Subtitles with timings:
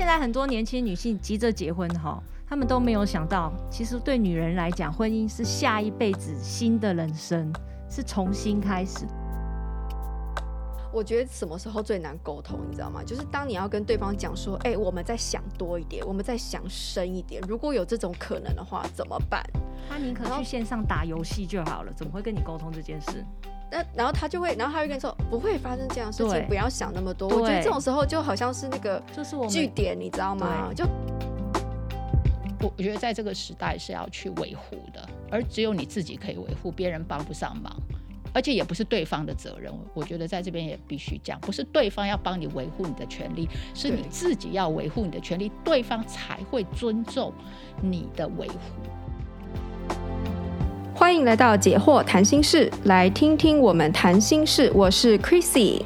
[0.00, 7.52] 现在很多年轻女性急着结婚哈，她们都没有想到，其实对女人来讲，婚姻是下一辈子新的人生，
[7.86, 9.04] 是重新开始。
[10.90, 13.02] 我觉得什么时候最难沟通，你知道吗？
[13.04, 19.44] 就是当你要跟对方讲说，哎、欸，我们再想多一点，我们再想深一点，如果有这种可能的话，怎么办？
[19.86, 23.22] 他宁可去线上打游戏就好了，怎么会跟你沟通这件事？
[23.70, 27.28] 那然后他就会，然后他会跟你说，不会发生这样的事情，不要想那么多。
[27.28, 30.72] 我觉得这种时候就好像是那个就是我据点，你知道吗？
[30.74, 30.84] 就
[32.60, 37.74] 我我觉得在这个时代是要去维护的，而只有你自己可以维护，别人帮不上忙。
[38.32, 47.32] 而且也不是对方的责任，我觉得在这边也必须讲，不是对方要帮你维护你的权利，是你自己要维护你的权利，对方才会尊重
[47.82, 48.54] 你的维护。
[51.00, 54.70] 欢迎来到解惑谈心事，来听听我们谈心事。
[54.74, 55.80] 我是 Chrissy。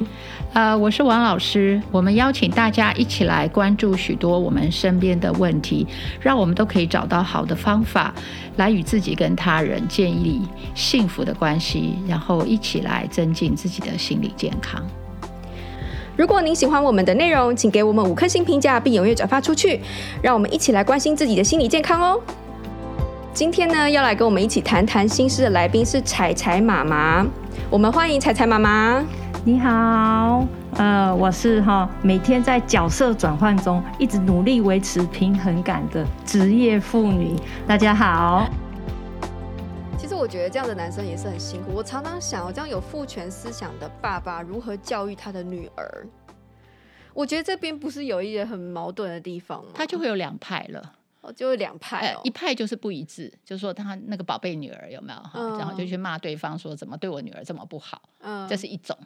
[0.51, 1.81] 呃，我是王老师。
[1.89, 5.87] 我们邀请大家一起来关注许多我们身边的问题，
[6.19, 8.13] 让我们都可以找到好的方法，
[8.57, 10.41] 来与自己跟他人建立
[10.75, 14.85] 幸福的关系，然后一起来增进自己的心理健康。
[16.17, 19.79] 如果您喜欢我们的内容，请给我们五颗星评价，并踊跃转发出去，
[20.21, 22.21] 让我们一起来关心自己的心理健康哦。
[23.35, 27.27] 今天呢，要来跟我们一起谈谈心事的来宾是彩彩妈妈，
[27.69, 29.05] 我们欢迎彩彩妈妈。
[29.43, 37.35] 你好，呃，我是哈，每天在角色转换中，一直努力维持平衡感的职业妇女。
[37.67, 38.47] 大家好。
[39.97, 41.71] 其实我觉得这样的男生也是很辛苦。
[41.75, 46.07] 我常常想，我这样有父权思想的爸爸如何教育他的女儿？
[47.13, 49.71] 我觉得这边不是有一些很矛盾的地方吗？
[49.73, 50.93] 他就会有两派了。
[51.33, 52.17] 就会两派、哦。
[52.17, 58.97] 呃，一派就是不一致，就是说他那个宝贝女儿有没有哈，嗯、然后就去骂对方说怎么对我女儿这么不好，嗯，这是一种，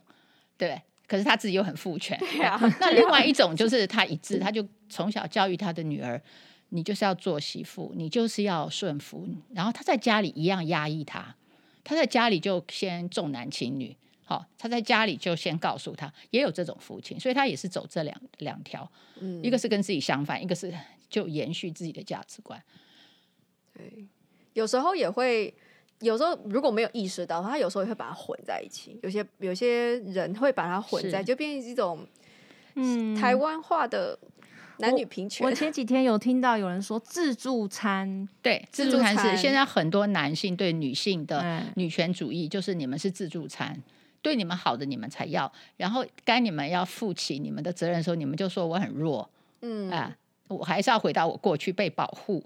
[0.57, 2.59] 对，可是他自己又很父权，对啊。
[2.79, 6.21] 那另外一种就是他一致， 他就从小教育他的女儿，
[6.69, 11.35] 你就是要做媳妇，你就是要顺服，然后他在家里一样压抑他，
[11.83, 18.89] 他在家里就先重男轻女，好，他在家里就先告诉他，也有这种父亲，所以他也是走这两两条，
[19.19, 20.73] 嗯，一个是跟自己相反，一个是。
[21.09, 22.61] 就延续自己的价值观，
[23.73, 24.07] 对，
[24.53, 25.51] 有时候也会，
[26.01, 28.99] 有时候如果没有意识到，他有时候也会把它混在一起。
[29.01, 32.05] 有些有些人会把它混在，是就变成一种
[32.75, 34.17] 嗯台湾话的
[34.77, 35.43] 男女平权。
[35.43, 43.81] 我，我前几天有听到有人说自助餐，对，自助餐是现在很多男性对女性的女权主义，就是你们是自助餐，
[44.21, 49.27] 对你们好的你们才要，然后该你们要负起你们的责任的时候，你们就说我很弱，
[49.61, 50.15] 嗯啊。
[50.49, 52.43] 我还是要回到我过去被保护，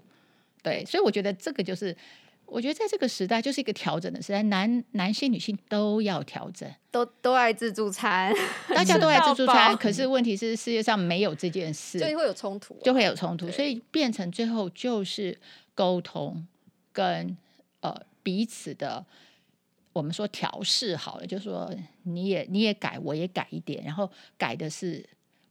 [0.62, 1.96] 对，所以我觉得这个就是，
[2.44, 8.30] 我觉得在这个时代就是一个调整的时代，男男性女性都要调整，都都爱自助餐，
[8.68, 15.40] 大家都爱自助餐，可是问题是世界上没有这件事，所以会有冲突，就会有冲突，所以变成最后就是
[15.74, 16.46] 沟通
[16.92, 17.34] 跟
[17.80, 19.02] 呃彼此的，
[19.94, 25.02] 我们说调试好了，就是说你也你也改，我也改一点，然后改的是。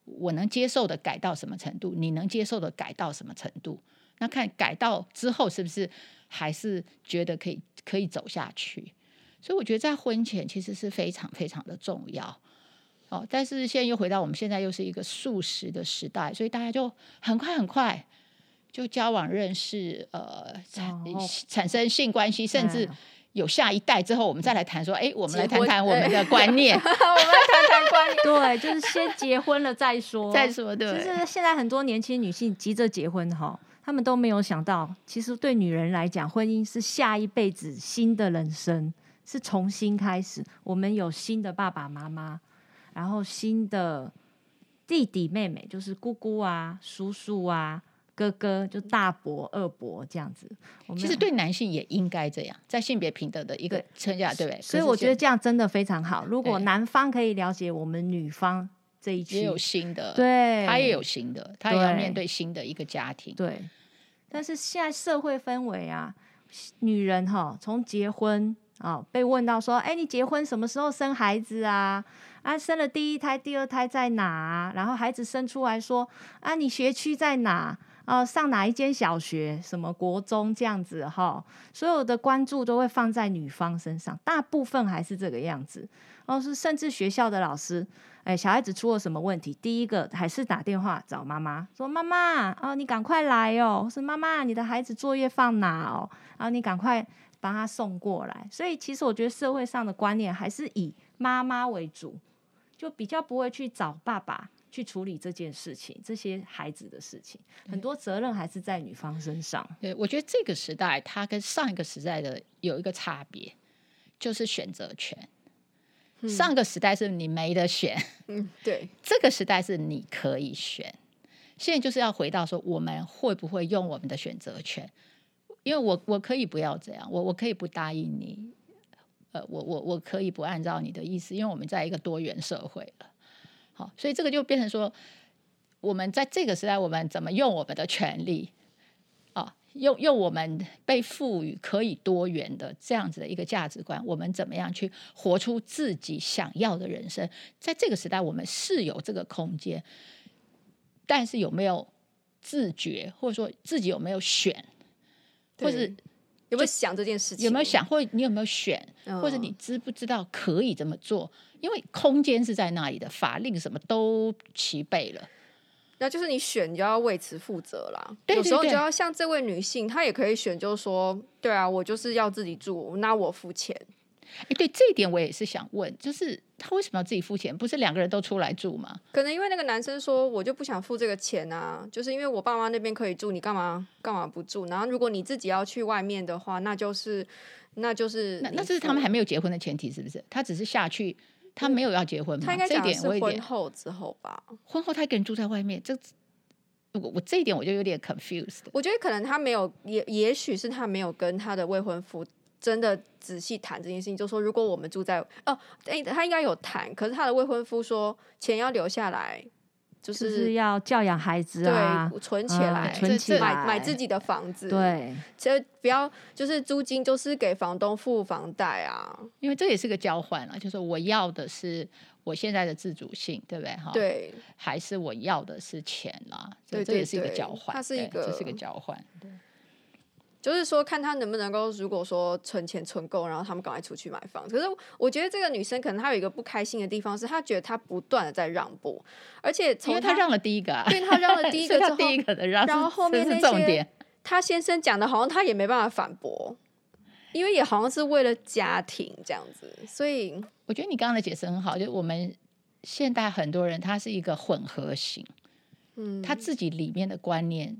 [0.05, 1.93] 我能接受的改到什么程度？
[1.95, 3.81] 你能接受的改到什么程度？
[4.19, 5.89] 那看改到之后是不是
[6.27, 8.93] 还是觉得可以可以走下去？
[9.41, 12.39] 所以我觉得在婚前其实是非常非常的重要。
[13.09, 18.05] 哦，但是现在又回到我们现在又是一个素食的时代，所以大家就很快很快
[18.71, 21.03] 就交往认识，呃，产
[21.47, 22.89] 产生性关系，甚至。
[23.33, 26.75] 有下一代之后，我们再来谈说，哎，我们来谈谈我们的观念。
[26.79, 28.17] 我们来谈谈观念。
[28.23, 30.31] 对，就是先结婚了再说。
[30.31, 30.87] 再说，对。
[30.97, 38.93] 其实现在很多年轻女性急着结婚哈，她们都没有想到，其实对女人来讲，婚姻是下一辈子新的人生，
[39.25, 40.43] 是重新开始。
[40.63, 42.39] 我们有新的爸爸妈妈，
[42.93, 44.11] 然后新的
[44.85, 47.81] 弟弟妹妹，就是姑姑啊、叔叔啊。
[48.15, 50.47] 哥哥就大伯、二伯这样子，
[50.95, 54.61] 其实对男性也应该这样，在性别平等的一个称下，对不对？
[54.61, 56.25] 所以我觉得这样真的非常好。
[56.25, 58.69] 如果男方可以了解我们女方
[59.01, 63.33] 这一群，也有新的，对，他也有新的，他也要面对新的一个家庭。
[63.35, 63.59] 对，
[64.29, 66.13] 但是现在社会氛围啊，
[66.79, 72.05] 女人哈，从结婚啊，被问到说，哎，你结婚什么时候生孩子啊？
[72.43, 74.71] 啊，生了第一胎、第二胎在哪？
[74.75, 76.07] 然后孩子生出来说，
[76.41, 77.75] 啊，你学区在哪？
[78.05, 79.59] 呃，上哪一间小学？
[79.63, 81.43] 什么国中这样子哈？
[81.71, 85.87] 所有的关注都会放在女方身上，大部分还是这个样子。
[86.25, 87.85] 哦，是甚至学校的老师，
[88.23, 96.09] 哎，小孩子出了什么问题，第一个还是打电话找妈妈，说妈妈，哦，你赶快来哦，是妈妈，你的孩子作业放哪哦？
[96.37, 97.05] 然后你赶快
[97.39, 98.47] 帮他送过来。
[98.51, 102.17] 所以其实我觉得社会上的观念还是以妈妈为主。
[102.75, 107.39] 就比较不会去找爸爸去处理这件事情，这些孩子的事情，
[107.69, 109.63] 很多责任还是在女方身上。
[109.79, 113.53] 对，我觉得这个时代它跟上一个时代的有一个差别，
[114.19, 115.15] 就是选择权。
[116.21, 120.91] 嗯、上个时代是你没得选，嗯，对， 这个时代是你可以选。
[121.59, 124.89] 现在就是要回到说，我们会不会用我们的选择权？
[125.61, 128.51] 因为我我可以不要这样，我我可以不答应你，
[129.33, 133.12] 呃，我我我可以不按照你的意思，因为我们在一个多元社会了。
[133.73, 134.91] 好，所以这个就变成说，
[135.81, 138.49] 我们在这个时代，我们怎么用我们的权利
[139.33, 139.55] 啊？
[139.73, 147.27] 用用我们被赋予可以多元的这样子的一个价值观，我们怎么样去活出自己想要的人生？
[147.59, 149.83] 在这个时代，我们是有这个空间。
[151.05, 151.85] 但是有没有
[152.41, 154.63] 自觉，或者说自己有没有选，
[155.57, 155.93] 或是
[156.49, 157.43] 有没有想这件事情？
[157.43, 161.29] 有没有想，或者你有没有选，嗯、或者你知不知道可以这么做？
[161.63, 165.29] 因为空间是在那里的，法令什么都齐备了。
[165.99, 168.17] 那就是你选，你就要为此负责啦。
[168.25, 173.73] 对对对，有时候就要像这位女性，她也可以选，就是说，对啊，我就是要自己住，那我付钱。
[174.41, 177.55] 哎，对这一点我也是想问，就是他为什么要自己付钱？
[177.57, 178.93] 不是两个人都出来住吗？
[179.13, 184.65] 可能因为那个男生说，我就不想付这个钱啊，就是因为我爸妈那边可以住，你干嘛干嘛不住？
[184.65, 187.25] 然后如果你自己要去外面的话，那就是
[187.75, 190.21] 那就是那那这是他们还没有结婚的前提，是不是？
[190.29, 191.15] 他只是下去，
[191.55, 192.45] 他没有要结婚吗？
[192.45, 194.43] 他应该这一点我婚后之后吧？
[194.63, 195.97] 婚后他一个人住在外面，这
[196.93, 198.61] 我我这一点我就有点 confused。
[198.71, 202.25] 我觉得可能他没有，也也许是他没有跟他的未婚夫。
[202.59, 209.45] 真的仔细谈这件事情，就说如果我们住在哦，哎，他应该有谈，可是他的未婚夫说钱要留下来，
[210.03, 221.87] 就是，就是要教养孩子啊，对，存起来，嗯、存起来，买买自己的房子，对，其实不要就是租金就是给房东付房贷啊，因为这也是个交换啊，就是我要的是
[222.25, 223.73] 我现在的自主性，对不对？
[223.77, 229.31] 哈，对，还是我要的是钱啦，对，对，对，这也是一个交换，它是一个，这是个交换，对。
[230.43, 234.45] 就是说，看他能不能够，如果说存钱存够，然后他们赶快出去买房。
[234.49, 234.65] 可是
[234.97, 239.01] 我觉得这个女生可能她有一个不开心的地方，是她觉得她不断的在让步，
[239.41, 243.87] 而且从她让了第一个，啊，对，她让了第一 个之后，第一个的让，然后后面那些
[244.21, 246.53] 她先生讲的，好像她也没办法反驳，
[247.31, 249.73] 因为也好像是为了家庭这样子。
[249.87, 252.35] 所以我觉得你刚刚的解释很好，就是我们
[252.83, 255.25] 现代很多人他是一个混合型，
[255.95, 257.77] 嗯，他自己里面的观念。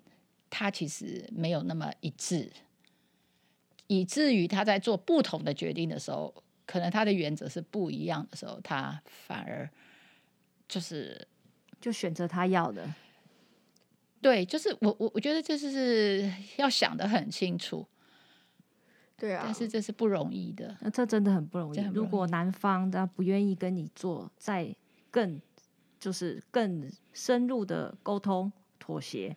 [0.56, 2.52] 他其实没有那么一致，
[3.88, 6.32] 以至于他在做不同的决定的时候，
[6.68, 9.68] 可能他的原则是不一样的时候，他反而
[10.70, 11.28] 就是
[11.82, 12.88] 就选择他要的。
[14.22, 17.84] 对，就是我我我觉得这是要想的很清楚。
[19.18, 21.78] 对啊，但是这是不容易的，那这真的很不容易。
[21.80, 24.76] 容易如果男方他不愿意跟你做再
[25.10, 25.42] 更
[26.00, 29.36] 就是更深入的沟通妥协。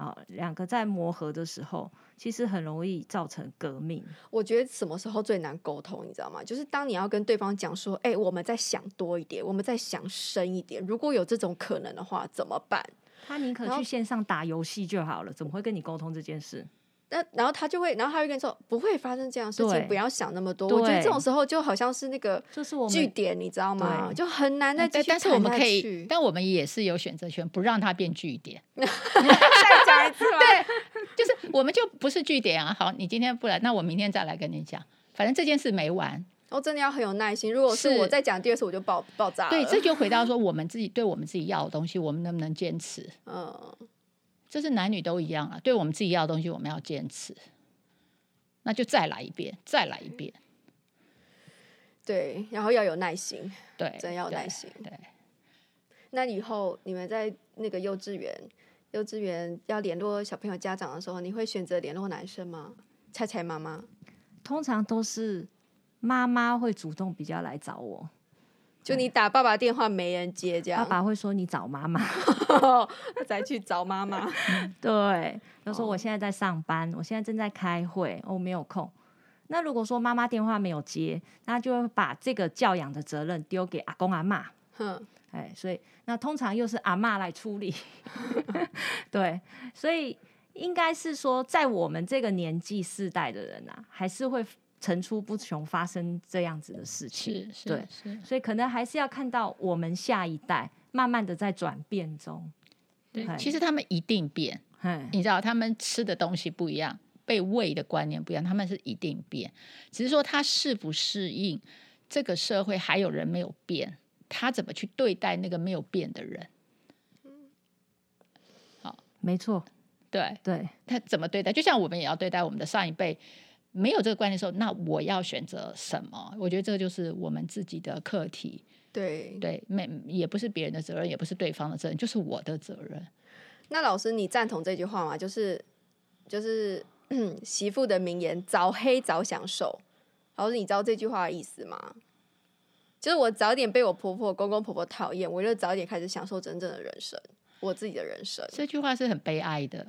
[0.00, 4.02] 啊，两个在磨合的时候，其实很容易造成革命。
[4.30, 6.42] 我觉得什么时候最难沟通，你知道吗？
[6.42, 10.82] 就是当你要跟对方讲说：“哎，我们再想多一点，我们再想深一点。
[10.86, 12.82] 如果有这种可能的话，怎么办？”
[13.28, 16.66] 他宁可去线上打游戏就好了，怎么会跟你沟通这件事？
[17.12, 20.68] 那然后他就会，然后他会跟你说不会发生这样的事情，不要想那么多。
[20.68, 24.12] 我觉得这种时候就好像是那个就是我句点，你知道吗？
[24.14, 25.28] 就很难再继续谈下去。
[25.28, 28.62] 但是我们可以，但我们也是有选择权，不让他变据点。
[31.52, 32.74] 我们就不是据点啊。
[32.78, 34.84] 好，你今天不来，那我明天再来跟你讲。
[35.12, 36.24] 反正这件事没完。
[36.50, 37.52] 我、哦、真的要很有耐心。
[37.52, 39.50] 如果是我再讲第二次，我就爆爆炸了。
[39.50, 43.08] 对，这就回到 说我们自己对我们自己要的东西，我们能不能坚持？
[43.26, 43.76] 嗯，
[44.48, 45.60] 这是男女都一样啊。
[45.62, 47.36] 对我们自己要的东西，我们要坚持。
[48.64, 50.32] 那就再来一遍，再来一遍。
[52.04, 54.68] 对，然后要有耐心，对，真要有耐心。
[54.82, 54.92] 对，
[56.10, 58.34] 那以后你们在那个幼稚园，
[58.92, 62.72] 幼稚园要联络小朋友家长的时候，你会选择联络男生吗？
[63.12, 63.84] 菜菜妈妈，
[64.42, 65.48] 通常都是
[66.00, 68.08] 妈妈会主动比较来找我。
[68.82, 72.00] 就你打爸爸电话没人接，这样爸爸会说你找妈妈，
[73.26, 74.26] 再去找妈妈。
[74.80, 78.90] 对，他说我现在在上班，我现在正在开会，我没有空。
[79.48, 84.46] 那如果说妈妈电话没有接，那就会把这个教养的责任丢给阿公阿妈。
[84.72, 87.74] 哼，哎，所以那通常又是阿妈来处理。
[89.10, 89.40] 对，
[89.74, 90.16] 所以
[90.54, 94.44] 应该是说，在我们这个年纪世代的人啊，还是会。
[94.82, 102.50] 层出不穷发生这样子的事情，是对，是所以可能还是要看到我们下一代慢慢的在转变中。
[103.12, 104.58] 对，其实他们一定变，
[105.12, 109.52] 你知道，他们吃的东西不一样，被喂的观念不一样，他们是一定变，
[109.90, 111.60] 只是说他适不适应
[112.08, 113.98] 这个社会，还有人没有变，
[114.30, 116.46] 他怎么去对待那个没有变的人。
[118.80, 119.62] 好，没错，
[120.10, 121.52] 对对，他怎么对待？
[121.52, 123.18] 就像我们也要对待我们的上一辈。
[123.72, 126.34] 没有这个观念的时候，那我要选择什么？
[126.38, 128.64] 我觉得这个就是我们自己的课题。
[128.90, 133.06] 对对，没也不是别人的责任，也不是对方的责任，就是我的责任。
[133.68, 135.16] 那老师，你赞同这句话吗？
[135.16, 135.64] 就是
[136.26, 136.84] 就是
[137.44, 139.78] 媳妇的名言：“早黑早享受。”
[140.34, 141.94] 老师，你知道这句话的意思吗？
[143.00, 147.18] 就是我早点被我婆婆、公公婆婆讨厌，我就早点开始享受真正的人生，
[147.60, 148.46] 我自己的人生。
[148.52, 149.86] 这句话是很悲哀的，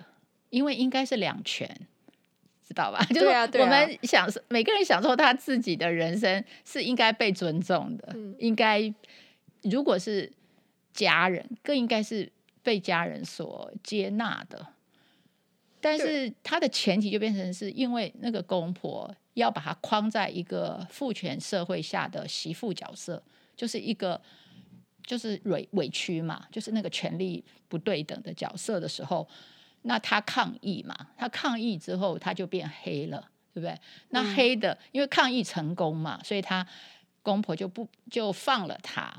[0.49, 1.69] 因为应该是两全。
[2.63, 3.03] 知道吧？
[3.13, 3.27] 就是
[3.59, 8.81] 我们享受，每个人享受他自己的人生是应该被尊重的，嗯、应该
[9.63, 10.31] 如果是
[10.93, 12.31] 家人，更应该是
[12.63, 14.67] 被家人所接纳的。
[15.81, 23.21] 但是他的前提就变成是因为那个公婆要把他框在一个父权社会下的媳妇角色，
[23.55, 24.21] 就是一个
[25.05, 29.27] 就是委委屈嘛，就是那个权力不对等的角色的时候。
[29.83, 30.95] 那他抗议嘛？
[31.17, 33.19] 他抗议之后，他就变黑了，
[33.51, 33.75] 对不对？
[34.09, 36.63] 那黑的，因为抗议成功嘛，所以他
[37.23, 39.11] 公婆就不就放了他，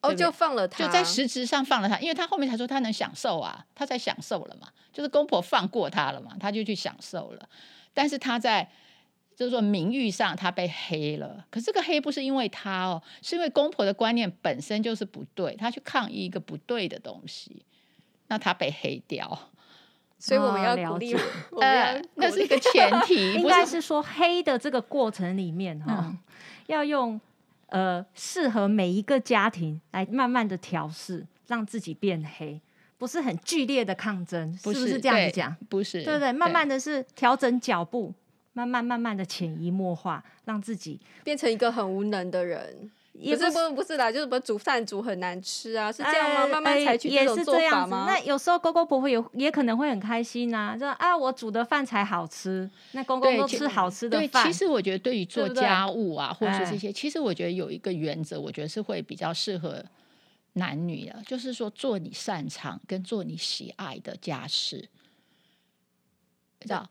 [0.00, 7.48] 哦，就放了他，就在实质上放了他，因为他后面才说他能享受啊，他在享受了嘛，就是公婆放过他了嘛，他就去享受了。
[7.92, 8.68] 但是他在
[9.34, 17.64] 就是说名誉上他被黑了，可是这个黑不是因为他哦，是因为公婆的观念本身就是不对，他去抗议一个不对的东西，
[18.28, 19.50] 那他被黑掉。
[20.20, 21.14] 所以我们要鼓励，
[21.60, 26.18] 呃，那是一个前提， 应该是说黑的这个过程里面哈，嗯、
[26.66, 27.20] 要用
[27.68, 32.60] 呃适合每一个家庭来慢慢的调试，让自己变黑，
[32.98, 35.56] 不是很剧烈的抗争，是，是不是这样子讲？
[35.68, 36.32] 不是，对不对？
[36.32, 38.12] 慢慢的是调整脚步，
[38.52, 42.90] 慢慢慢慢的潜移默化，让自己变成一个很无能的人。
[43.12, 46.46] 也不是不不是啦，就是不煮饭煮很难吃啊，是这样吗？
[46.46, 48.06] 慢慢采取这种做法吗？
[48.06, 54.44] 那有时候公公婆婆也也可能会很开心呐，说啊，我煮的饭才好吃，那公公都吃好吃的饭。
[54.44, 59.84] 对，其实我觉得对于做家务啊，或者是这些，其实我觉得有一个原则，我觉得是会比较适合
[60.52, 64.88] 男女的，就是说做你擅长跟做你喜爱的家事，
[66.60, 66.88] 知道？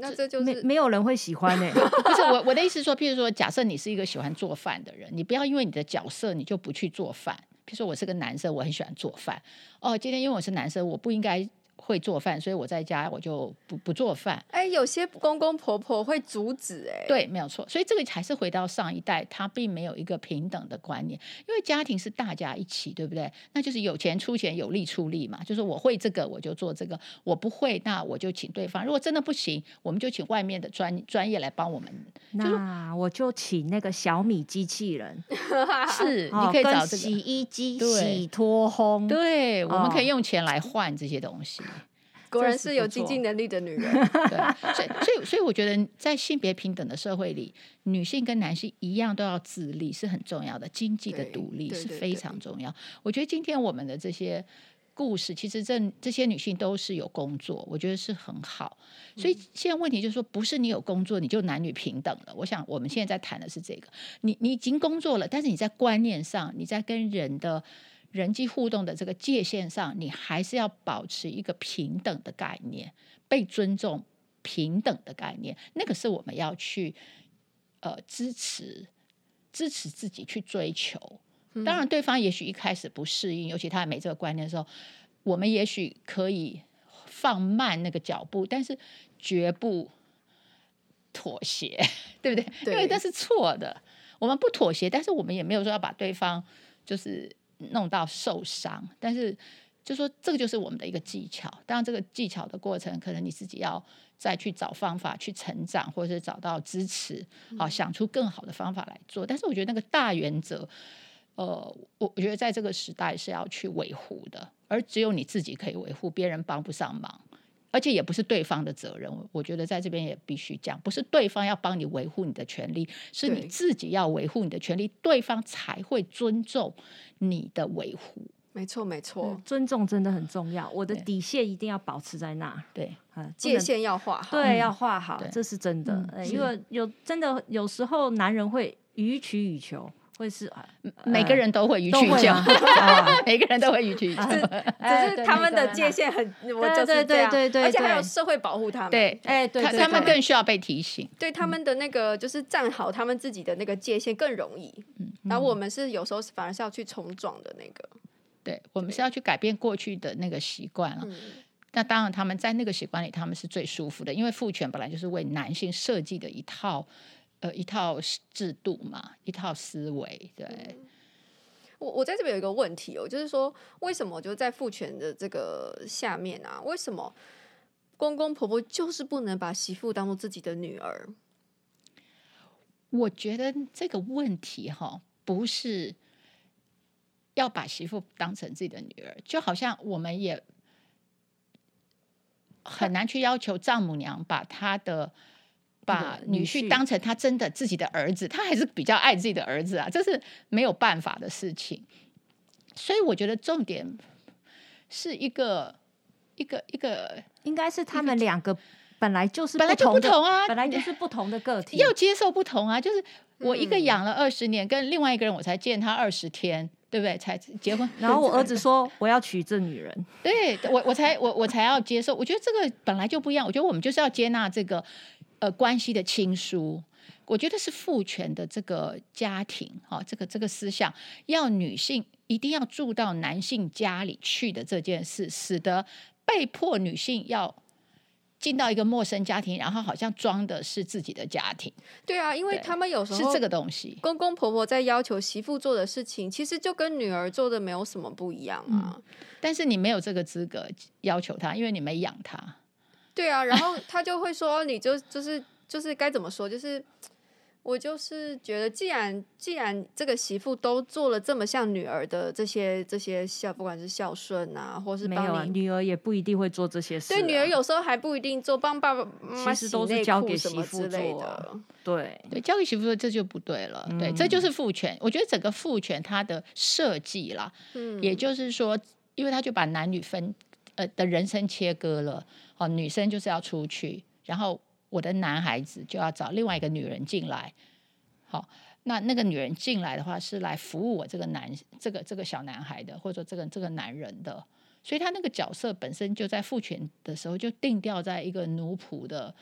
[0.00, 1.72] 那这就是没没有人会喜欢呢、欸。
[1.74, 7.36] 不是我我的意思说，譬如说，假设你是一个喜欢做饭的人，你不要因为你的角色你就不去做饭。
[7.66, 9.40] 譬如说我是个男生，我很喜欢做饭。
[9.80, 11.48] 哦，今天因为我是男生，我不应该。
[11.88, 14.44] 会做饭，所以我在家我就不不做饭。
[14.50, 17.66] 哎，有些公公婆婆会阻止，哎，对，没有错。
[17.66, 21.18] 所以这个还是回到上一代，他并没有一个平等的观念，
[21.48, 23.32] 因为家庭是大家一起，对不对？
[23.54, 25.42] 那就是有钱出钱，有力出力嘛。
[25.42, 28.84] 就是我会这个，我就做这个；我不会，那我就请对方。
[28.84, 31.90] 如果真的不行，我们就请外面的专专业来帮我们。
[32.32, 35.24] 那我就请那个小米机器人，
[35.96, 41.62] 是，你可以找这个洗衣机、洗脱烘，对，我们可以用钱来换这些东西。
[42.32, 43.92] 果然是有经济能力的女人，
[44.28, 44.38] 对，
[44.74, 47.52] 所以所以所以我觉得在性别平等的社会里，
[47.84, 52.74] 女性跟男性一样都要自立，是很重要的，经济的独立是非常重要。
[53.02, 54.44] 我觉得今天我们的这些
[54.94, 58.76] 故事，其实这这些女性都是有工作，我觉得是很好。
[59.16, 62.34] 所以现在问题就是说，不是你有工作你就男女平等了。
[62.36, 63.88] 我想我们现在在谈的是这个，
[64.20, 67.62] 你你已经工作了，但是你在观念上，你在跟人的。
[68.10, 72.90] 人际互动的这个界限上，你还是要保持一个平等的概念，
[73.28, 74.02] 被尊重、
[74.40, 76.94] 平等的概念，那个是我们要去
[77.80, 78.86] 呃支持、
[79.52, 81.20] 支持自己去追求。
[81.66, 84.66] 当然，对方也许一开始不适应，尤其他还没这个观念的时候，
[85.22, 86.62] 我们也许可以
[87.04, 88.78] 放慢那个脚步，但是
[89.18, 89.90] 绝不
[91.12, 91.78] 妥协，
[92.22, 92.52] 对不对？
[92.64, 93.82] 对，因为那是错的。
[94.18, 96.42] 我们不妥协，但是我们也没有说要把对方
[96.86, 97.30] 就是。
[97.58, 99.36] 弄到受伤，但是
[99.84, 101.48] 就说这个就是我们的一个技巧。
[101.66, 103.82] 当然，这个技巧的过程，可能你自己要
[104.16, 107.24] 再去找方法去成长，或者是找到支持，
[107.58, 109.26] 好想出更好的方法来做。
[109.26, 110.68] 但是我觉得那个大原则，
[111.34, 111.46] 呃，
[111.98, 117.20] 我我觉得在这个时代是要去维护的，而只有你自己可以维护，别人帮不上忙。
[117.78, 126.74] 而且也不是对方的责任，我觉得在这边也必须讲，不是对方要帮你维护你的权利，是你自己要维护你的权利，对，方才会尊重
[127.18, 128.26] 你的维护。
[128.52, 132.96] 没错，没错，尊重真的很重要，我的底线一定要保持在那，对，
[133.36, 139.88] 界限要画好，对，要画好，嗯、这是真的，嗯、因为有真的有时候男人会予取予求。
[140.18, 140.52] 会是
[141.04, 142.34] 每个人都会予取予求，
[143.24, 144.22] 每个人都会予取 予求，
[144.82, 154.74] 只是他们的界限很，我就是这样，对对对，而且还有社会保护他们，对，哎，对，他们更需要被提醒，对他们的那个就是站好他们自己的那个界限更容易，
[155.22, 157.88] 然后我们是有时候反而是要去冲撞的那个。
[158.42, 161.02] 对，我们是要去改变过去的那个习惯了。
[161.04, 161.14] 嗯、
[161.72, 166.86] 那当然，他们在那个习惯里，他们是最舒服的，因为父权本来就是为男性设计的一套
[167.40, 167.98] 呃一套
[168.32, 170.32] 制度嘛，一套思维。
[170.34, 170.88] 对，嗯、
[171.78, 176.60] 我我在这边有一个问题哦，就是说为什么就在父权的这个下面啊？
[176.62, 177.14] 为什么
[177.96, 181.08] 公公婆婆就是不能把媳妇当做自己的女儿？
[182.90, 185.94] 我觉得这个问题哈，不是。
[187.34, 190.42] 要把媳妇当成自己的女儿，就好像我们也
[192.64, 195.12] 很难去要求丈母娘把她的
[195.88, 201.82] 把女婿当成他真的自己的儿子，他还是比较爱自己的儿子啊，这是没有办法的事情。
[202.74, 203.96] 所以我觉得重点
[204.90, 205.74] 是一个
[206.36, 208.54] 一个一个，应该是他们两个
[208.98, 212.78] 本来就是本来就不同啊，本来就是不同的个体，要接受不同啊。
[212.78, 213.02] 就是
[213.38, 216.68] 我一个养了二十年，嗯、跟另外一个人我才见他二十天。
[216.90, 217.18] 对不对？
[217.18, 222.14] 才结婚，然后我儿子 说我要娶这女人，对我我才我我才要接受。
[222.14, 223.46] 我觉得这个本来就不一样。
[223.46, 224.82] 我觉得我们就是要接纳这个
[225.38, 226.82] 呃关系的亲疏。
[227.24, 230.92] 我觉得是父权的这个家庭哈、哦，这个这个思想
[231.26, 235.84] 要女性一定要住到男性家里去的这件事，使得
[236.24, 237.54] 被迫女性要。
[238.40, 241.72] 进到一个陌生家庭，然后好像装的是自己的家庭。
[242.06, 243.98] 对啊，因为他们有时候是这个东西。
[244.00, 248.94] 公公婆婆在要求媳妇做的事情，其实就跟女儿做的没有什么不一样啊。
[248.94, 249.02] 嗯，
[249.40, 250.68] 但是你没有这个资格
[251.00, 252.38] 要求她，因为你没养他。
[253.18, 256.82] 对啊，然后他就会说，你就就是就是该怎么说，就是。
[257.64, 267.16] 我就是觉得，既然既然这个媳妇都做了这么像女儿的这些这些孝，不管是孝顺啊，或是帮你没有啊，女儿也不一定会做这些事，啊。
[267.16, 271.60] 对，女儿有时候还不一定做，帮爸爸妈妈其实都是交给媳妇做，的。
[271.84, 273.86] 对对，交给媳妇做这就不对了。
[273.90, 274.96] 嗯、对，这就是父权。
[274.98, 278.78] 我觉得整个父权它的设计啦，嗯，也就是说，
[279.14, 280.34] 因为他就把男女分
[280.76, 282.24] 呃的人生切割了。
[282.58, 284.60] 哦，女生就是要出去，然后。
[284.90, 287.52] 我的男孩子就要找另外一个女人进来，
[288.24, 288.48] 好，
[288.84, 294.42] 那那个女人进来的话是来服务我这个男这个这个小男孩的，或者说这个这个男人的，
[294.82, 299.34] 所以他那个角色本身就在父权的时候就定调在一个奴仆的。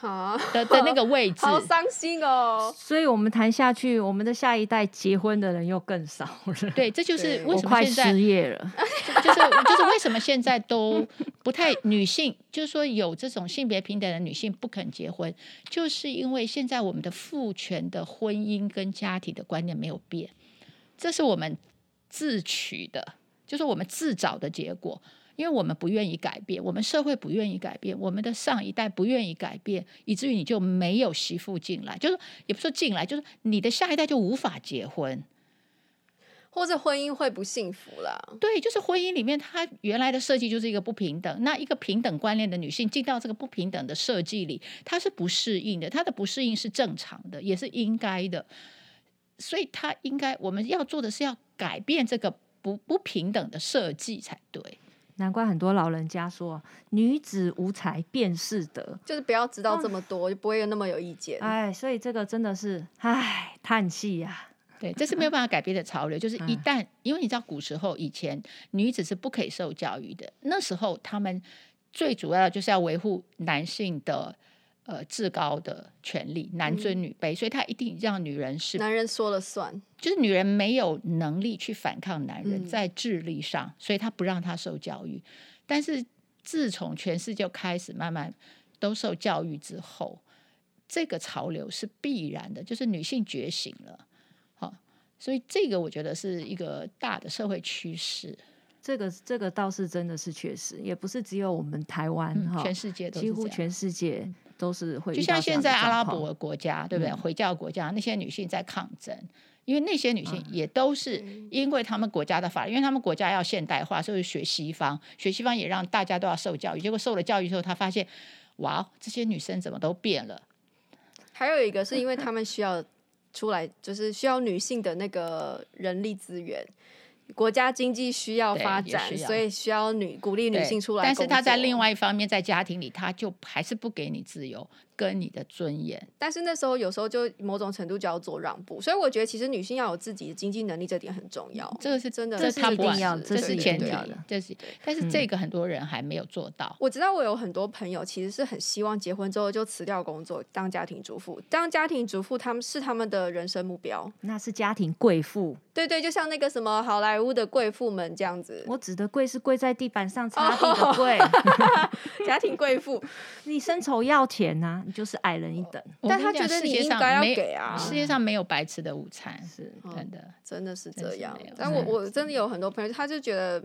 [0.00, 2.74] 啊的的那个位置， 好伤心哦。
[2.76, 6.54] 所以，我们谈下去，我们的下一代结婚的人又更少了。
[6.74, 8.72] 对，这就是为什么现在失业了。
[9.22, 11.06] 就是就是为什么现在都
[11.44, 15.32] 不太女性，就是说有这种性别平等的女性不肯结婚，
[15.68, 20.30] 就是因为现在我们的父权的婚姻跟家庭的观念没有变，
[20.98, 21.56] 这是我们
[22.08, 23.14] 自取的，
[23.46, 25.00] 就是我们自找的结果。
[25.42, 35.20] 因为我们不愿意改变，我们社会不愿意改变，我们的上一代不愿意改变，以至于你就没有媳妇进来，就是也不说进来，就是你的下一代就无法结婚，
[36.48, 38.36] 或者婚姻会不幸福了。
[38.38, 48.46] 对，就是婚姻里面它原来的设计就是一个不平等，那一个平等观念的女性进到这个不平等的设计里，她是不适应的，她的不适应是正常的，也是应该的，
[49.38, 54.78] 所以她应该我们要做的是要改变这个不不平等的设计才对。
[55.16, 61.38] 难怪很多老人家说“女子无才便是德”，就是不要知道这么多，就不会有那么有意见。
[61.40, 64.48] 哎，所以这个真的是唉，叹气呀。
[64.80, 66.18] 对，这是没有办法改变的潮流。
[66.20, 71.40] 就是一旦，因为你知道，古时候以前女子是不可以受教育的，那时候他们
[71.92, 74.34] 最主要的就是要维护男性的。
[74.84, 85.22] 呃，至高的权利，男尊女卑，嗯、所以他一定让女人是男人说了算，就是女人没有能力去反抗男人在智力上，嗯、所以他不让她受教育。
[85.66, 86.04] 但是
[86.42, 88.34] 自从全世界开始慢慢
[88.80, 90.18] 都受教育之后，
[90.88, 94.06] 这个潮流是必然的，就是女性觉醒了。
[94.54, 94.74] 好，
[95.16, 98.36] 所以这个我觉得是一个大的社会趋势。
[98.82, 104.28] 这个这个倒是真的是确实，也不是只有我们台湾哈、嗯，全世界都几乎全世界。
[104.62, 107.12] 都是会，就像现在阿拉伯国家，对不对？
[107.12, 109.12] 回教国家那些女性在抗争，
[109.64, 111.16] 因为那些女性也都是
[111.50, 116.80] 因为他们国家的法律，因为他们国家要现代化，所以学西方，学西方也让大家都要受教育。
[116.80, 118.06] 结果受了教育之后，她发现，
[118.58, 120.40] 哇，这些女生怎么都变了。
[121.32, 122.80] 还有一个是因为 他们需要
[123.34, 126.64] 出来，就是需要女性的那个人力资源。
[127.34, 131.04] 国家经济需要发展，所以需要女鼓励女性出来。
[131.04, 134.68] 但是他在另外一方面，在家庭里，他就还是不给你自由，
[135.06, 136.00] 跟你的尊严。
[136.18, 141.70] 但是那时候有时候就某种程度就要做让步，所以我觉得其实女性要有自己的经济能力，这点很重要。
[141.80, 144.56] 这个是真的，这是一定要，这是前提的，这是。
[144.84, 146.76] 但是这个很多人还没有做到。
[146.78, 151.40] 我知道我有很多朋友其实是很希望结婚之后就辞掉工作，当家庭主妇。
[151.48, 154.10] 当家庭主妇，他们是他们的人生目标。
[154.20, 155.56] 那是家庭贵妇。
[155.74, 158.62] 对对，就像那个什么好莱坞的贵妇们这样子。
[158.66, 161.18] 我指的贵是跪在地板上擦地的跪。
[162.26, 163.02] 家庭贵妇，
[163.44, 165.82] 你伸手要钱呐、啊， 你就是矮人一等。
[166.02, 167.76] 但他觉得你应该要给啊。
[167.78, 171.38] 世界上没有白吃的午餐，是真的，真的是这样。
[171.56, 173.62] 但我 我真的有很多朋友，他就觉得。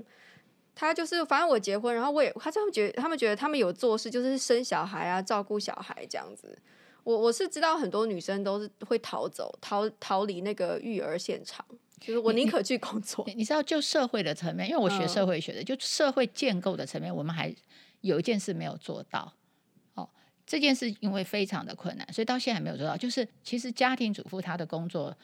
[0.80, 6.56] 他就是，反正我结婚，然后我也，他他们觉得，他们觉得他们有做事，就是生小孩啊，照顾小孩这样子。
[7.04, 11.66] 我我是知道很多女生都是会逃走，逃逃离那个育儿现场，
[12.00, 13.26] 就是我宁可去工作。
[13.26, 17.52] 你，你知道，就社会的层面，因为我学社会学的，嗯、就社会建构的层面，我们还
[18.02, 19.34] 有一件事没有做到。
[19.96, 20.08] 哦，
[20.48, 22.96] 这件事因为非常的困难，所以到现在还没有做到。
[22.98, 25.16] 就是其实家庭主妇她的工作，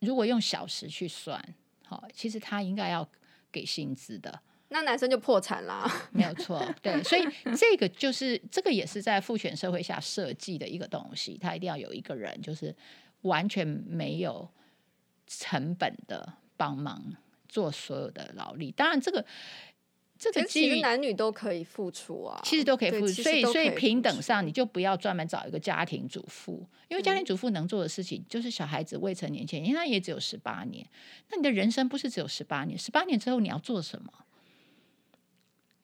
[0.00, 1.42] 如果用小时去算，
[1.86, 3.08] 好、哦，其实她应该要
[3.52, 4.40] 给薪资的。
[4.72, 7.22] 那男生就破产啦，没有错，对，所以
[7.56, 12.74] 这个就是这个也是在父权社会下设计的一个东西，他一定要有一个人，就是
[13.22, 14.48] 完全没有
[15.26, 17.02] 成本的帮忙
[17.48, 18.70] 做所有的劳力。
[18.70, 19.24] 当然，这个
[20.20, 30.86] 这个其实男女都可以付出啊，其实都可以付出，所以所以平等上你就不要专门找一个家庭主妇，因为家庭主妇能做的事情就是小孩子未成年前，因为他也只有十八年，
[31.30, 34.12] 那你的人生不是只有十八年，十八年之后你要做什么？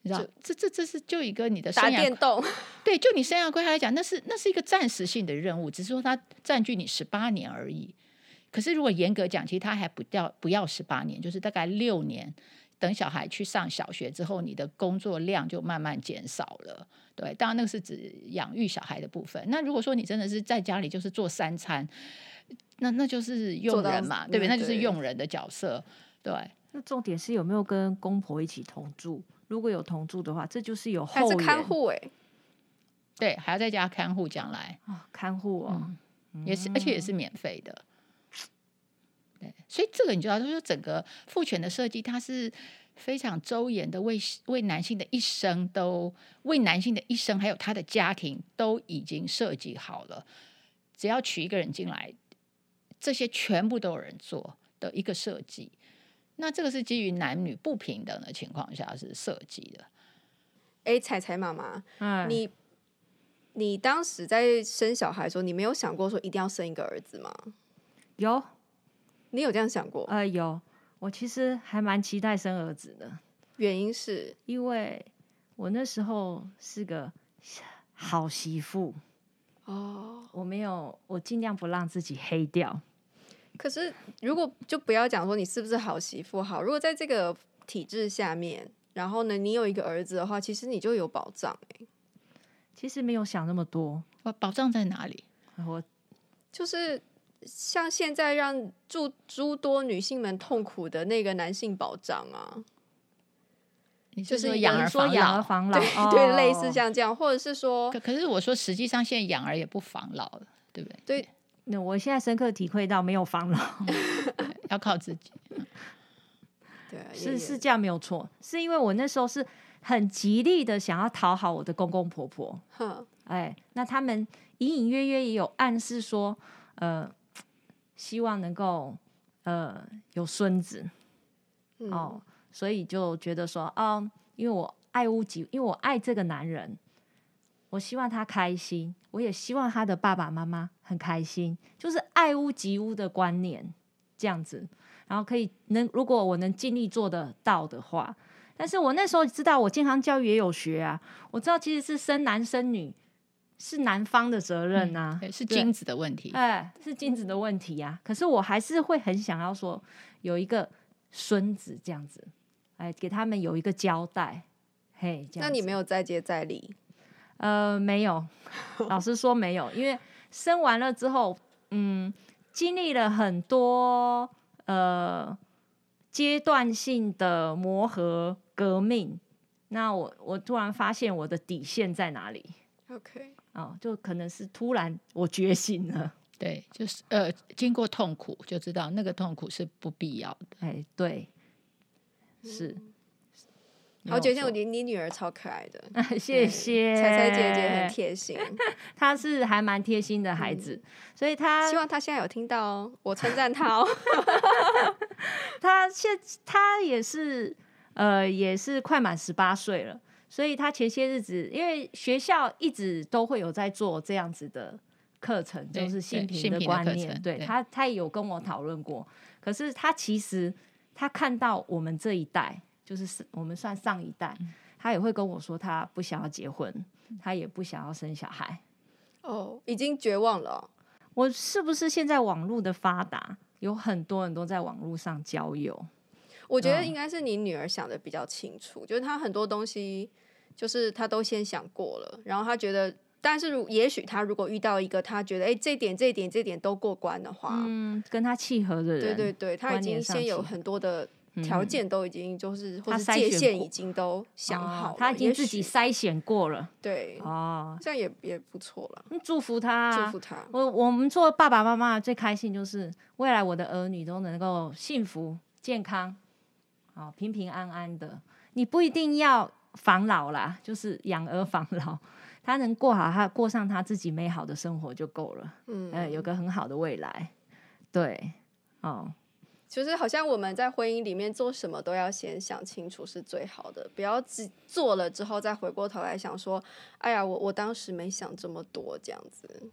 [0.03, 2.43] 你知道，这这这是就一个你的生涯打电动，
[2.83, 7.91] 对，就你生涯规划来讲，那是那是一个暂时性的任务，只是说它占据你十八年而已。
[8.51, 12.31] 可是如果严格讲，其实它还不掉不要十八年，就是大概六年。
[12.79, 16.87] 等小孩去上小学之后，你的工作量就慢慢减少了。
[17.15, 19.43] 对，当然那个是指养育小孩的部分。
[19.47, 21.87] 那如果说你真的是在家里就是做三餐，
[22.77, 24.47] 那那就是佣人嘛，对不对？
[24.47, 25.83] 那就是佣人的角色。
[26.21, 26.33] 对，
[26.71, 29.23] 那重点是有没有跟公婆一起同住？
[29.47, 32.01] 如果有同住的话，这就是有后援看护哎，
[33.17, 35.89] 对，还要在家看护将来哦，看护哦，
[36.33, 37.83] 嗯、也是，而且也是免费的。
[39.67, 42.51] 对，所以这个你知道，就是整个父权的设计，它是
[42.95, 50.25] 非常周延的，为为男性的一生都为男性的一生，还有他的家庭都已经设计好了。
[50.95, 52.13] 只要娶一个人进来，
[52.99, 55.71] 这些全部都有人做的一个设计。
[56.37, 59.85] 那这个是基于男女不平等的情况下是设计的。
[60.83, 62.49] 哎，彩彩妈妈，嗯，你
[63.53, 67.33] 你当时在生小孩的时候，你没有想过说一定要生一个儿子吗？
[68.17, 68.41] 有，
[69.31, 70.05] 你有这样想过？
[70.05, 70.59] 呃，有。
[70.99, 73.19] 我其实还蛮期待生儿子的，
[73.57, 75.05] 原因是因为
[75.55, 77.13] 我那时候是个
[77.93, 78.95] 好媳妇
[79.65, 82.81] 哦，我没有，我尽量不让自己黑掉。
[83.57, 87.35] 可是，如果就不要讲说你是不是好媳妇好，如果在这个
[87.67, 91.87] 体制下面，然后呢，你有一个儿子的话，其实你就有保障欸。
[92.75, 94.03] 其实没有想那么多，
[94.39, 95.23] 保障在哪里？
[95.65, 95.83] 我
[96.51, 96.99] 就是
[97.45, 102.57] 像现在让诸诸多女性们痛苦的那个男性保障啊，
[104.25, 110.99] 就是养儿说养儿防老，对对，类似像这样，或者是说，可可是我说实际上现在养儿也不防老了，对不对？
[111.05, 111.29] 对。
[111.69, 113.59] 那我现在深刻体会到，没有防老，
[114.71, 115.31] 要靠自己。
[116.89, 119.45] 对，是是这样没有错，是因为我那时候是
[119.81, 122.57] 很极力的想要讨好我的公公婆婆。
[122.69, 124.25] 哼，哎，那他们
[124.59, 126.37] 隐隐约约也有暗示说，
[126.75, 127.11] 呃，
[127.97, 128.95] 希望能够
[129.43, 130.89] 呃有孙子。
[131.79, 136.77] 嗯、哦，所以就觉得说，哦，因为我爱屋及，因为我爱这个男人。
[137.69, 143.73] 我希望他开心，我也希望他的爸爸妈妈很开心，就是爱屋及乌的观念
[144.17, 144.65] 这样子。
[145.05, 148.15] 然后可以能，如果我能尽力做得到的话，
[148.55, 152.93] 但是我那时候知道，我健康教育也有学啊，我知道其实是生男生女
[153.57, 158.01] 是男方的责任啊，嗯、是精子的问题，哎，是精子的问题呀、啊。
[158.03, 159.81] 可是我还是会很想要说
[160.21, 160.69] 有一个
[161.11, 162.23] 孙子这样子，
[162.77, 164.43] 哎，给他们有一个交代。
[164.99, 166.73] 嘿，这样，那你没有再接再厉？
[167.37, 168.25] 呃，没有，
[168.89, 169.97] 老实说没有，因为
[170.31, 171.37] 生完了之后，
[171.69, 172.11] 嗯，
[172.51, 174.27] 经历了很多
[174.65, 175.37] 呃
[176.09, 179.19] 阶段性的磨合革命，
[179.67, 182.43] 那我我突然发现我的底线在哪里
[182.89, 191.27] ？OK，哦，就可能是突然我觉醒了， 对，就是呃，经过痛苦就知道那个痛苦是不必要的，哎，对，
[192.43, 192.75] 是。
[194.09, 198.39] 我觉得我你你女儿超可爱的，谢谢彩彩姐姐很贴心，
[198.95, 203.85] 她是还蛮贴心的孩子，嗯、所以她希望她现在有听到哦，我称赞她哦。
[205.59, 207.53] 她现她也是
[207.95, 214.77] 呃也是快满十八岁了，所以他前些日子因为学校一直都会有在做这样子的
[215.19, 219.07] 课程，就是性平的观念，对他，他也有跟我讨论过，
[219.39, 220.53] 可是他其实
[220.93, 222.61] 他看到我们这一代。
[222.87, 224.33] 就是我们算上一代，
[224.79, 226.73] 他也会跟我说，他不想要结婚，
[227.21, 228.59] 他也不想要生小孩。
[229.23, 230.69] 哦，已经绝望了哦。
[231.13, 235.85] 我是不是现在网络的发达，有很多人都在网络上交友？
[236.47, 240.09] 我觉得应该是你女儿想的比较清楚，就是她很多东西，
[240.55, 251.07] 就是她都先想过了，然后她觉得，但是如也许她如果遇到一个她觉得，哎，这点、这点、这点都过关的话，嗯，跟她契合的人，对对对，她已经先有很多的。
[251.43, 256.67] 条件都已经就是，或者界限已经都想好，他已经自己筛选过了。
[256.81, 259.05] 对，哦，这样也也不错了。
[259.23, 260.47] 祝福他，祝福他。
[260.51, 266.15] 我我们做爸爸妈妈最开心就是未来我的儿女都能够幸福健康，
[266.97, 268.19] 好平平安安的。
[268.53, 271.97] 你不一定要防老啦， 就是养儿防老，
[272.43, 275.53] 他能过好他过上他自己美好的生活就够了。
[275.67, 277.29] 嗯，呃，有个很好的未来。
[277.91, 278.33] 对，
[278.81, 279.13] 哦。
[279.69, 286.63] 就是好像我们在婚姻里面做什么都要先想清楚是最好的，不要只做了之后再回过头来想说，
[286.99, 289.69] 哎呀，我我当时没想这么多这样子，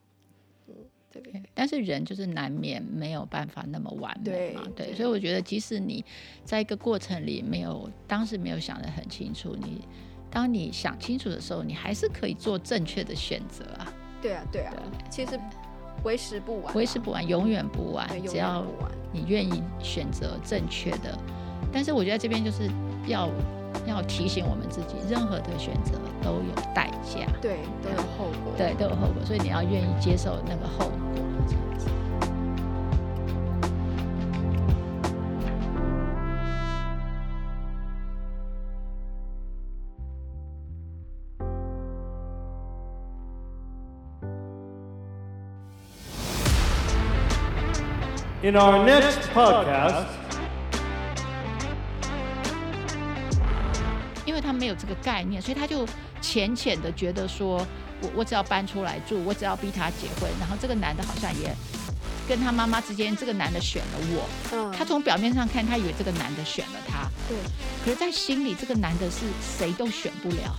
[0.66, 0.74] 嗯，
[1.20, 1.42] 对。
[1.55, 4.94] 但是人就是难免没有办法那么完美嘛，对，对。
[4.94, 6.05] 所以我觉得，即使你
[6.44, 9.83] 在一个过程里没有当时没有想得很清楚，你
[10.31, 13.92] 当你想清楚的时候，你还是可以做正确的选择啊。
[14.20, 15.38] 对啊，对啊，对，其实。
[16.03, 18.07] 为时不晚，为时不晚，永远不晚。
[18.27, 18.62] 只要
[19.11, 21.18] 你愿意选择正确的，
[21.72, 22.68] 但是我觉得这边就是
[23.07, 23.31] 要
[23.87, 25.92] 要提醒我们自己，任何的选择
[26.23, 30.90] 都有代价，对，都有后果，对，都有后果，所以你要愿意接受那个后果。
[48.42, 50.05] In our next podcast，
[54.54, 55.86] 没有这个概念，所以他就
[56.20, 57.66] 浅浅的觉得说，
[58.00, 61.54] 我我只要搬出来住，我只要逼他结婚，然后这个男的好像也
[62.28, 64.28] 跟他妈妈之间，这个男的选了我。
[64.52, 64.72] 嗯。
[64.72, 67.08] 他从表面上看，他以为这个男的选了他。
[67.28, 67.36] 对。
[67.84, 69.26] 可是，在心里，这个男的是
[69.58, 70.56] 谁都选不了。